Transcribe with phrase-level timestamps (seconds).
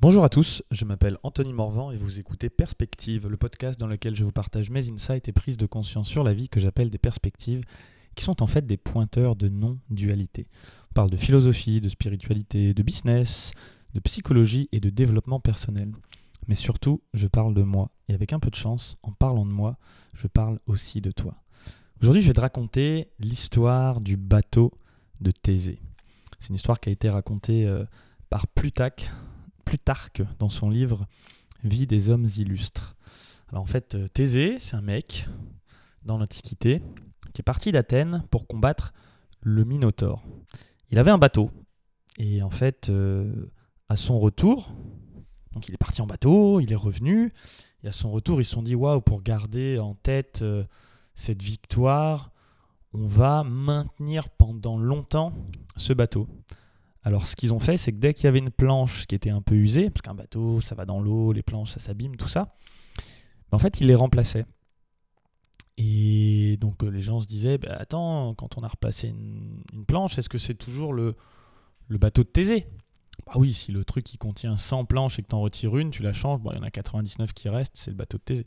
[0.00, 4.14] Bonjour à tous, je m'appelle Anthony Morvan et vous écoutez Perspective, le podcast dans lequel
[4.14, 6.98] je vous partage mes insights et prises de conscience sur la vie que j'appelle des
[6.98, 7.64] perspectives,
[8.14, 10.46] qui sont en fait des pointeurs de non-dualité.
[10.92, 13.50] On parle de philosophie, de spiritualité, de business,
[13.92, 15.90] de psychologie et de développement personnel.
[16.46, 17.90] Mais surtout, je parle de moi.
[18.08, 19.78] Et avec un peu de chance, en parlant de moi,
[20.14, 21.42] je parle aussi de toi.
[22.00, 24.72] Aujourd'hui, je vais te raconter l'histoire du bateau
[25.20, 25.80] de Thésée.
[26.38, 27.84] C'est une histoire qui a été racontée euh,
[28.30, 29.10] par Plutarque,
[29.68, 31.06] Plutarque dans son livre
[31.62, 32.96] Vie des hommes illustres.
[33.50, 35.28] Alors en fait, euh, Thésée, c'est un mec
[36.06, 36.80] dans l'Antiquité
[37.34, 38.94] qui est parti d'Athènes pour combattre
[39.42, 40.24] le Minotaure.
[40.90, 41.50] Il avait un bateau
[42.18, 43.50] et en fait, euh,
[43.90, 44.72] à son retour,
[45.52, 47.34] donc il est parti en bateau, il est revenu
[47.82, 50.64] et à son retour, ils se sont dit waouh, pour garder en tête euh,
[51.14, 52.30] cette victoire,
[52.94, 55.34] on va maintenir pendant longtemps
[55.76, 56.26] ce bateau.
[57.08, 59.30] Alors ce qu'ils ont fait, c'est que dès qu'il y avait une planche qui était
[59.30, 62.28] un peu usée, parce qu'un bateau, ça va dans l'eau, les planches, ça s'abîme, tout
[62.28, 62.54] ça,
[63.50, 64.44] ben, en fait, ils les remplaçaient.
[65.78, 70.18] Et donc euh, les gens se disaient, bah, attends, quand on a replacé une, planche,
[70.18, 71.16] est-ce que c'est toujours le,
[71.88, 72.66] bateau de Thésée?
[73.24, 75.90] Bah oui, si le truc il contient 100 planches et que tu en retires une,
[75.90, 78.22] tu la changes, bon, il y en a 99 qui restent, c'est le bateau de
[78.22, 78.46] Thésée.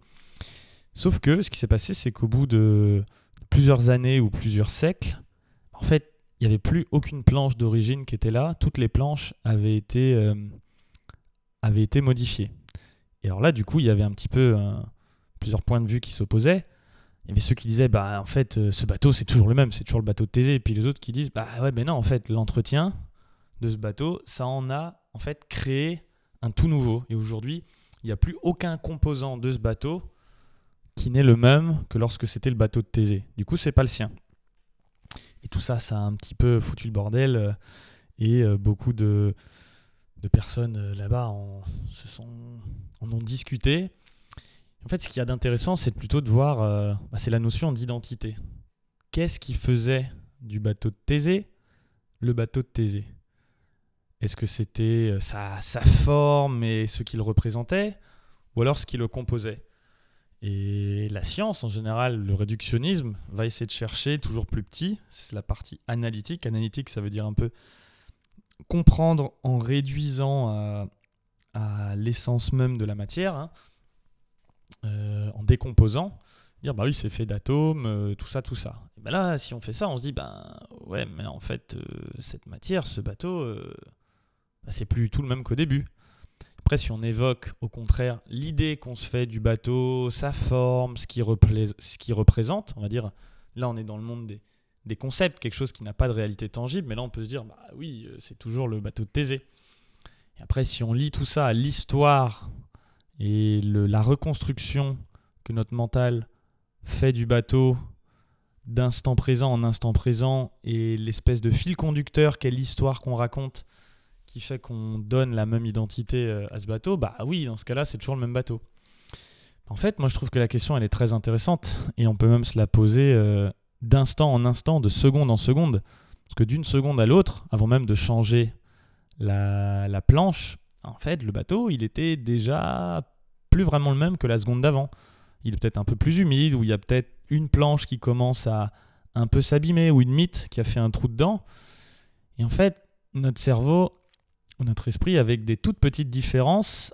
[0.94, 3.03] Sauf que ce qui s'est passé, c'est qu'au bout de
[3.50, 5.20] plusieurs années ou plusieurs siècles,
[5.73, 6.11] en fait,
[6.42, 8.56] il n'y avait plus aucune planche d'origine qui était là.
[8.59, 10.34] Toutes les planches avaient été, euh,
[11.61, 12.52] avaient été modifiées.
[13.23, 14.56] Et alors là, du coup, il y avait un petit peu
[15.39, 16.66] plusieurs points de vue qui s'opposaient.
[17.25, 19.56] Il y avait ceux qui disaient, bah en fait, euh, ce bateau, c'est toujours le
[19.56, 20.56] même, c'est toujours le bateau de Thésée.
[20.56, 22.94] Et puis les autres qui disent, bah ouais, mais non, en fait, l'entretien
[23.62, 26.02] de ce bateau, ça en a en fait créé
[26.42, 27.03] un tout nouveau.
[27.09, 27.64] Et aujourd'hui,
[28.03, 30.02] il n'y a plus aucun composant de ce bateau
[30.95, 33.25] qui n'est le même que lorsque c'était le bateau de Thésée.
[33.38, 34.12] Du coup, c'est pas le sien.
[35.52, 37.36] Tout ça, ça a un petit peu foutu le bordel.
[37.36, 37.52] Euh,
[38.18, 39.36] et euh, beaucoup de,
[40.32, 41.62] personnes euh, là-bas en
[43.02, 43.92] ont discuté.
[44.86, 47.72] En fait, ce qu'il y a d'intéressant, c'est plutôt de voir, bah, c'est la notion
[47.72, 48.36] d'identité.
[49.12, 50.09] Qu'est-ce qui faisait
[50.42, 51.52] du bateau de Thésée
[52.20, 53.06] le bateau de Thésée?
[54.22, 57.96] Est-ce que c'était sa, sa, forme et ce qu'il représentait,
[58.56, 59.64] ou alors ce qui le composait?
[60.41, 65.00] Et la science, en général, le réductionnisme, va essayer de chercher toujours plus petit.
[65.09, 66.47] C'est la partie analytique.
[66.47, 67.52] Analytique, ça veut dire un peu
[68.68, 70.50] comprendre en réduisant
[71.53, 73.51] à, l'essence même de la matière, hein.
[74.85, 76.18] euh, en décomposant.
[76.63, 78.80] Dire, bah oui, c'est fait d'atomes, euh, tout ça, tout ça.
[78.97, 81.75] Et ben là, si on fait ça, on se dit, ben ouais, mais en fait,
[81.75, 81.81] euh,
[82.19, 83.56] cette matière, ce bateau,
[84.63, 85.85] bah, c'est plus tout le même qu'au début.
[86.72, 91.06] Après, si on évoque au contraire l'idée qu'on se fait du bateau, sa forme, ce
[91.06, 93.12] qui, représente, on va dire,
[93.58, 94.32] là on est dans le monde
[94.86, 97.28] des, concepts, quelque chose qui n'a pas de réalité tangible, mais là on peut se
[97.28, 99.42] dire, bah oui, euh, c'est toujours le bateau de Thésée.
[100.40, 102.50] Et après, si on lit tout ça à l'histoire
[103.20, 104.98] et la reconstruction
[105.44, 106.26] que notre mental
[106.86, 107.76] fait du bateau
[108.66, 113.66] d'instant présent en instant présent et l'espèce de fil conducteur qu'est l'histoire qu'on raconte
[114.31, 117.66] qui fait qu'on donne la même identité euh, à ce bateau, bah oui, dans ce
[117.66, 118.62] cas-là, c'est toujours le même bateau.
[119.68, 122.28] En fait, moi je trouve que la question elle est très intéressante et on peut
[122.28, 123.50] même se la poser euh,
[123.81, 125.81] d'instant en instant, de seconde en seconde.
[126.24, 128.53] Parce que d'une seconde à l'autre, avant même de changer
[129.19, 133.06] la, la, planche, en fait, le bateau, il était déjà
[133.50, 134.90] plus vraiment le même que la seconde d'avant.
[135.44, 138.00] Il est peut-être un peu plus humide, ou il y a peut-être une planche qui
[138.00, 138.72] commence à
[139.13, 141.44] un peu s'abîmer, ou une mythe qui a fait un trou dedans.
[142.38, 142.81] Et en fait,
[143.13, 144.00] notre cerveau,
[144.64, 146.94] notre esprit avec des toutes petites différences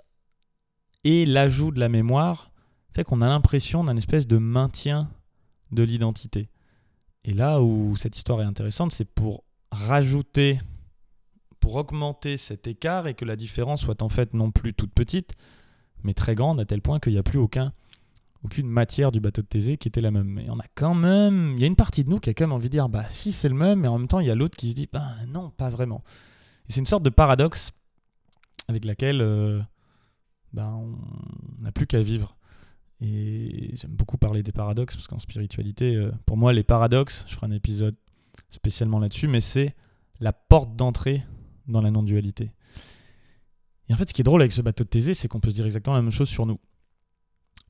[1.04, 2.50] et l'ajout de la mémoire
[2.94, 5.08] fait qu'on a l'impression d'un espèce de maintien
[5.70, 6.48] de l'identité.
[7.24, 10.60] Et là où cette histoire est intéressante, c'est pour rajouter,
[11.60, 15.34] pour augmenter cet écart et que la différence soit en fait non plus toute petite,
[16.02, 17.72] mais très grande à tel point qu'il n'y a plus aucun,
[18.44, 20.28] aucune matière du bateau de Thésée qui était la même.
[20.28, 22.44] Mais on a quand même, il y a une partie de nous qui a quand
[22.44, 24.30] même envie de dire, bah si c'est le même, mais en même temps il y
[24.30, 26.02] a l'autre qui se dit, bah non, pas vraiment.
[26.68, 27.72] Et c'est une sorte de paradoxe
[28.68, 29.60] avec laquelle euh,
[30.52, 32.36] ben, on n'a plus qu'à vivre.
[33.00, 37.34] Et j'aime beaucoup parler des paradoxes parce qu'en spiritualité, euh, pour moi, les paradoxes, je
[37.34, 37.94] ferai un épisode
[38.50, 39.74] spécialement là-dessus, mais c'est
[40.20, 41.24] la porte d'entrée
[41.68, 42.52] dans la non-dualité.
[43.88, 45.50] Et en fait, ce qui est drôle avec ce bateau de Thésée, c'est qu'on peut
[45.50, 46.58] se dire exactement la même chose sur nous.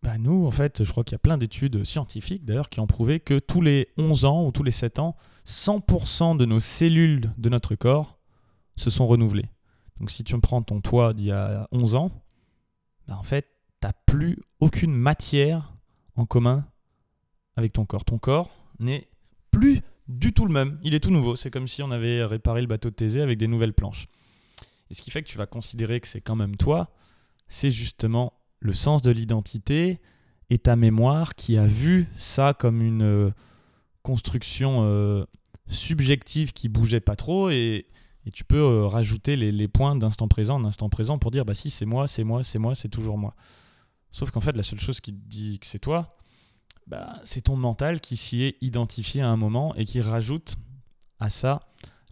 [0.03, 2.87] Bah, nous, en fait, je crois qu'il y a plein d'études scientifiques d'ailleurs qui ont
[2.87, 5.17] prouvé que tous les 11 ans ou tous les 7 ans,
[5.47, 8.18] 100% de nos cellules de notre corps
[8.79, 9.49] se sont renouvelés.
[10.01, 12.11] Donc si tu prends ton toit d'il y a 11 ans,
[13.07, 13.47] bah, en fait,
[13.81, 15.75] tu n'as plus aucune matière
[16.15, 16.67] en commun
[17.57, 18.05] avec ton corps.
[18.05, 19.09] Ton corps n'est
[19.51, 20.79] plus du tout le même.
[20.83, 21.37] Il est tout nouveau.
[21.37, 24.07] C'est comme si on avait réparé le bateau de Thésée avec des nouvelles planches.
[24.91, 26.91] Et ce qui fait que tu vas considérer que c'est quand même toi,
[27.49, 30.01] c'est justement le sens de l'identité
[30.51, 33.31] et ta mémoire qui a vu ça comme une euh,
[34.03, 35.25] construction euh,
[35.67, 37.87] subjective qui bougeait pas trop et,
[38.31, 41.87] tu peux euh, rajouter les, points d'instant présent, d'instant présent pour dire bah si c'est
[41.87, 43.35] moi, c'est moi, c'est moi, c'est toujours moi.
[44.11, 46.17] Sauf qu'en fait la seule chose qui te dit que c'est toi,
[46.87, 50.57] bah, c'est ton mental qui s'y est identifié à un moment et qui rajoute
[51.21, 51.61] à ça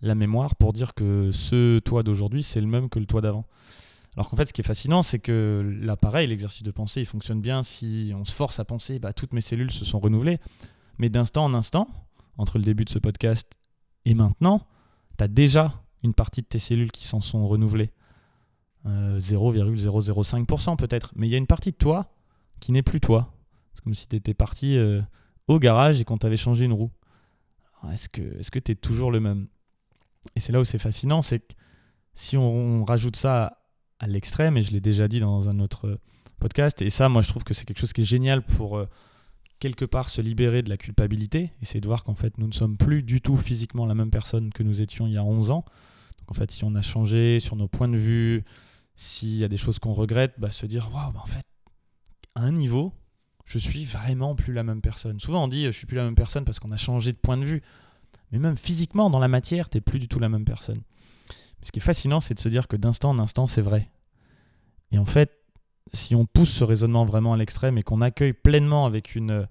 [0.03, 3.47] la mémoire pour dire que ce toi d'aujourd'hui c'est le même que le toi d'avant.
[4.17, 7.43] Alors qu'en fait, ce qui est fascinant, c'est que l'appareil, l'exercice de pensée, il fonctionne
[7.43, 10.39] bien si on se force à penser, bah, toutes mes cellules se sont renouvelées.
[10.97, 11.87] Mais d'instant en instant,
[12.39, 13.47] entre le début de ce podcast
[14.07, 14.67] et maintenant,
[15.19, 17.91] tu as déjà une partie de tes cellules qui s'en sont renouvelées.
[18.87, 21.13] 0,005% euh, peut-être.
[21.17, 22.13] Mais il y a une partie de toi
[22.61, 23.33] qui n'est plus toi.
[23.75, 25.03] C'est comme si tu étais parti euh,
[25.49, 26.91] au garage et qu'on t'avait changé une roue.
[27.93, 29.49] Est-ce que tu es toujours le même?
[30.35, 31.55] Et c'est là où c'est fascinant, c'est que
[32.15, 33.59] si on rajoute ça
[33.99, 36.01] à l'extrême, et je l'ai déjà dit dans un autre euh,
[36.41, 36.83] podcast.
[36.83, 38.85] Et ça, moi, je trouve que c'est quelque chose qui est génial pour
[39.59, 42.77] quelque part se libérer de la culpabilité, essayer de voir qu'en fait, nous ne sommes
[42.77, 45.65] plus du tout physiquement la même personne que nous étions il y a 11 ans.
[46.29, 48.45] En fait, si on a changé sur nos points de vue,
[48.97, 51.45] s'il y a des choses qu'on regrette, bah, se dire, waouh, bah, en fait,
[52.35, 52.93] à un niveau,
[53.45, 55.21] je suis vraiment plus la même personne.
[55.21, 57.37] Souvent, on dit, je suis plus la même personne parce qu'on a changé de point
[57.37, 57.63] de vue.
[58.33, 60.83] Mais même physiquement, dans la matière, tu n'es plus du tout la même personne
[61.67, 63.91] ce qui est fascinant, c'est de se dire que d'instant en instant, c'est vrai.
[64.93, 65.33] Et en fait,
[65.93, 69.49] si on pousse ce raisonnement vraiment à l'extrême et qu'on accueille pleinement avec une,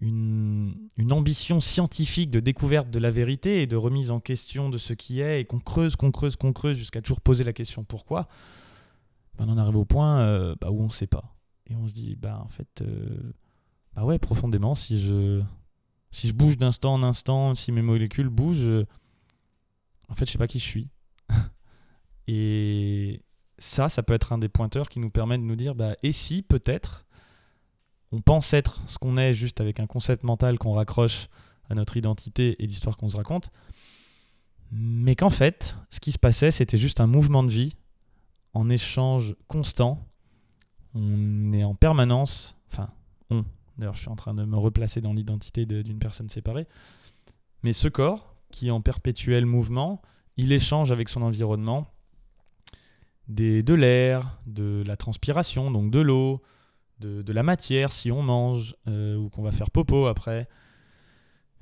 [0.00, 4.92] une, ambition scientifique de découverte de la vérité et de remise en question de ce
[4.92, 8.28] qui est, et qu'on creuse, qu'on creuse, qu'on creuse jusqu'à toujours poser la question pourquoi,
[9.36, 11.34] ben on en arrive au point euh, bah, où on ne sait pas.
[11.70, 13.32] Et on se dit, bah en fait, euh,
[13.94, 15.42] bah ouais, profondément, si je,
[16.10, 18.86] si je bouge d'instant en instant, si mes molécules bougent,
[20.08, 20.88] en fait, je sais pas qui je suis.
[22.26, 23.22] Et
[23.58, 26.12] ça, ça peut être un des pointeurs qui nous permet de nous dire, bah, et
[26.12, 27.06] si peut-être
[28.12, 31.28] on pense être ce qu'on est juste avec un concept mental qu'on raccroche
[31.68, 33.50] à notre identité et l'histoire qu'on se raconte,
[34.72, 37.74] mais qu'en fait, ce qui se passait, c'était juste un mouvement de vie
[38.54, 40.06] en échange constant.
[40.94, 42.90] On est en permanence, enfin,
[43.30, 43.44] on,
[43.76, 46.66] d'ailleurs, je suis en train de me replacer dans l'identité d'une personne séparée,
[47.62, 50.00] mais ce corps qui est en perpétuel mouvement,
[50.36, 51.92] il échange avec son environnement
[53.28, 56.40] des, de l'air, de la transpiration, donc de l'eau,
[57.00, 60.48] de, la matière si on mange euh, ou qu'on va faire popo après,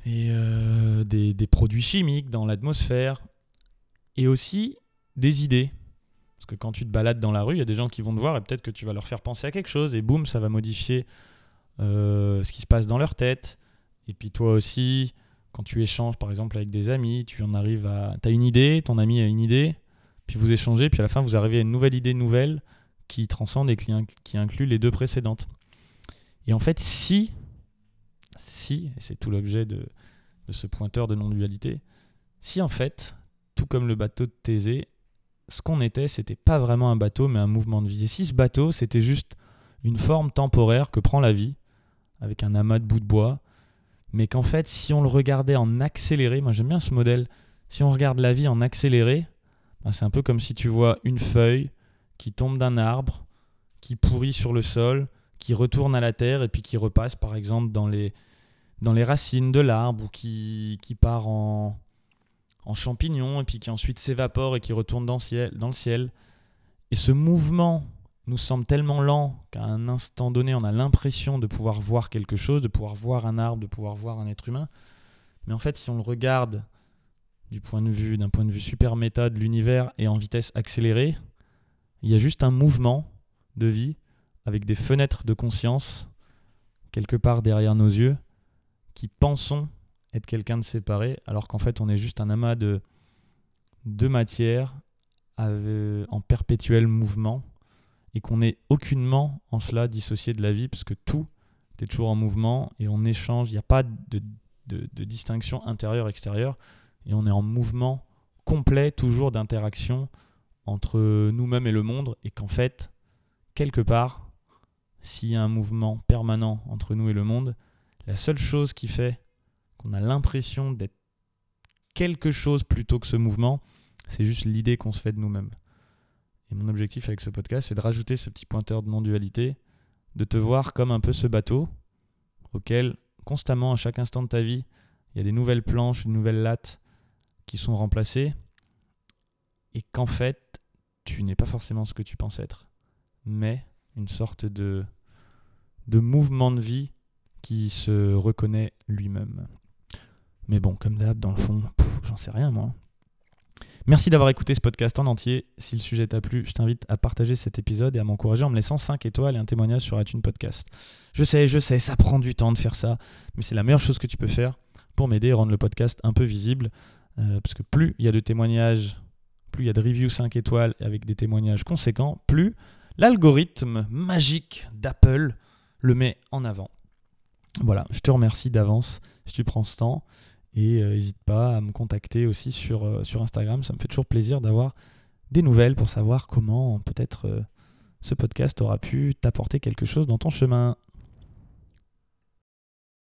[0.05, 3.21] et euh, des, produits chimiques dans l'atmosphère,
[4.17, 4.77] et aussi
[5.17, 5.71] des idées.
[6.39, 8.03] Parce que quand tu te balades dans la rue, il y a des gens qui
[8.03, 10.03] vont te voir et peut-être que tu vas leur faire penser à quelque chose, et
[10.03, 11.07] boum, ça va modifier
[11.81, 13.59] euh, ce qui se passe dans leur tête.
[14.09, 15.15] Et puis toi aussi,
[15.53, 18.15] quand tu échanges par exemple avec des amis, tu en arrives à.
[18.23, 19.75] Tu as une idée, ton ami a une idée,
[20.27, 22.63] puis vous échangez, puis à la fin vous arrivez à une nouvelle idée nouvelle
[23.09, 25.49] qui transcende et qui, inclut les deux précédentes.
[26.47, 27.33] Et en fait, si,
[28.39, 29.87] si, et c'est tout l'objet de,
[30.51, 31.81] ce pointeur de non-dualité,
[32.41, 33.15] si en fait,
[33.55, 34.89] tout comme le bateau de Thésée,
[35.49, 38.05] ce qu'on était, c'était pas vraiment un bateau, mais un mouvement de vie.
[38.05, 39.37] Et si ce bateau, c'était juste
[39.85, 41.55] une forme temporaire que prend la vie,
[42.21, 43.41] avec un amas de bouts de bois,
[44.13, 47.29] mais qu'en fait, si on le regardait en accéléré, moi j'aime bien ce modèle,
[47.69, 49.27] si on regarde la vie en accéléré,
[49.85, 51.71] ben, c'est un peu comme si tu vois une feuille
[52.19, 53.25] qui tombe d'un arbre,
[53.81, 55.09] qui pourrit sur le sol,
[55.39, 58.15] qui retourne à la terre et puis qui repasse par exemple dans les,
[58.83, 61.79] dans les racines de l'arbre ou qui, qui part en,
[62.65, 66.11] en champignon et puis qui ensuite s'évapore et qui retourne dans, ciel, dans le ciel.
[66.91, 67.85] Et ce mouvement
[68.27, 72.37] nous semble tellement lent qu'à un instant donné, on a l'impression de pouvoir voir quelque
[72.37, 74.69] chose, de pouvoir voir un arbre, de pouvoir voir un être humain.
[75.47, 76.65] Mais en fait, si on le regarde
[77.53, 80.51] du point de vue d'un point de vue super méta de l'univers et en vitesse
[80.57, 81.17] accélérée,
[82.03, 83.11] il y a juste un mouvement
[83.57, 83.97] de vie
[84.45, 86.09] avec des fenêtres de conscience
[86.93, 88.17] quelque part derrière nos yeux
[88.95, 89.69] qui pensons
[90.13, 92.81] être quelqu'un de séparé alors qu'en fait on est juste un amas de,
[93.85, 94.75] de matière
[95.39, 97.43] en perpétuel mouvement
[98.17, 101.27] et qu'on n'est aucunement en cela dissocié de la vie, parce que tout
[101.83, 104.23] est toujours en mouvement et on échange, il n'y a pas de,
[104.67, 106.57] de, distinction intérieure-extérieure,
[107.05, 108.07] et on est en mouvement
[108.47, 110.09] complet, toujours d'interaction
[110.67, 112.91] entre nous-mêmes et le monde, et qu'en fait,
[113.55, 114.31] quelque part,
[115.01, 117.57] s'il y a un mouvement permanent entre nous et le monde,
[118.07, 119.21] la seule chose qui fait
[119.79, 120.97] qu'on a l'impression d'être
[121.95, 123.63] quelque chose plutôt que ce mouvement,
[124.07, 125.51] c'est juste l'idée qu'on se fait de nous-mêmes.
[126.51, 129.57] Et mon objectif avec ce podcast, c'est de rajouter ce petit pointeur de non-dualité,
[130.15, 131.69] de te voir comme un peu ce bateau
[132.53, 134.65] auquel, constamment, à chaque instant de ta vie,
[135.15, 136.81] il y a des nouvelles planches, une nouvelle latte
[137.47, 138.35] qui sont remplacées.
[139.75, 140.41] Et qu'en fait,
[141.07, 142.67] tu n'es pas forcément ce que tu penses être,
[143.25, 143.65] mais
[143.97, 144.85] une sorte de,
[145.89, 146.91] de mouvement de vie
[147.41, 149.47] qui se reconnaît lui-même.
[150.49, 151.63] Mais bon, comme d'hab, dans le fond,
[152.03, 152.75] j'en sais rien moi.
[153.87, 155.47] Merci d'avoir écouté ce podcast en entier.
[155.59, 158.51] Si le sujet t'a plu, je t'invite à partager cet épisode et à m'encourager en
[158.51, 160.67] me laissant 5 étoiles et un témoignage sur iTunes Podcast.
[161.13, 162.99] Je sais, je sais, ça prend du temps de faire ça,
[163.37, 164.59] mais c'est la meilleure chose que tu peux faire
[164.97, 166.71] pour m'aider à rendre le podcast un peu visible.
[167.19, 168.97] Euh, parce que plus il y a de témoignages,
[169.57, 172.55] plus il y a de reviews 5 étoiles avec des témoignages conséquents, plus
[172.99, 175.35] l'algorithme magique d'Apple
[175.81, 176.71] le met en avant.
[177.63, 180.05] Voilà, je te remercie d'avance si tu prends ce temps.
[180.55, 183.63] Et n'hésite euh, pas à me contacter aussi sur, euh, sur Instagram.
[183.63, 184.75] Ça me fait toujours plaisir d'avoir
[185.31, 187.41] des nouvelles pour savoir comment peut-être euh,
[188.03, 190.77] ce podcast aura pu t'apporter quelque chose dans ton chemin.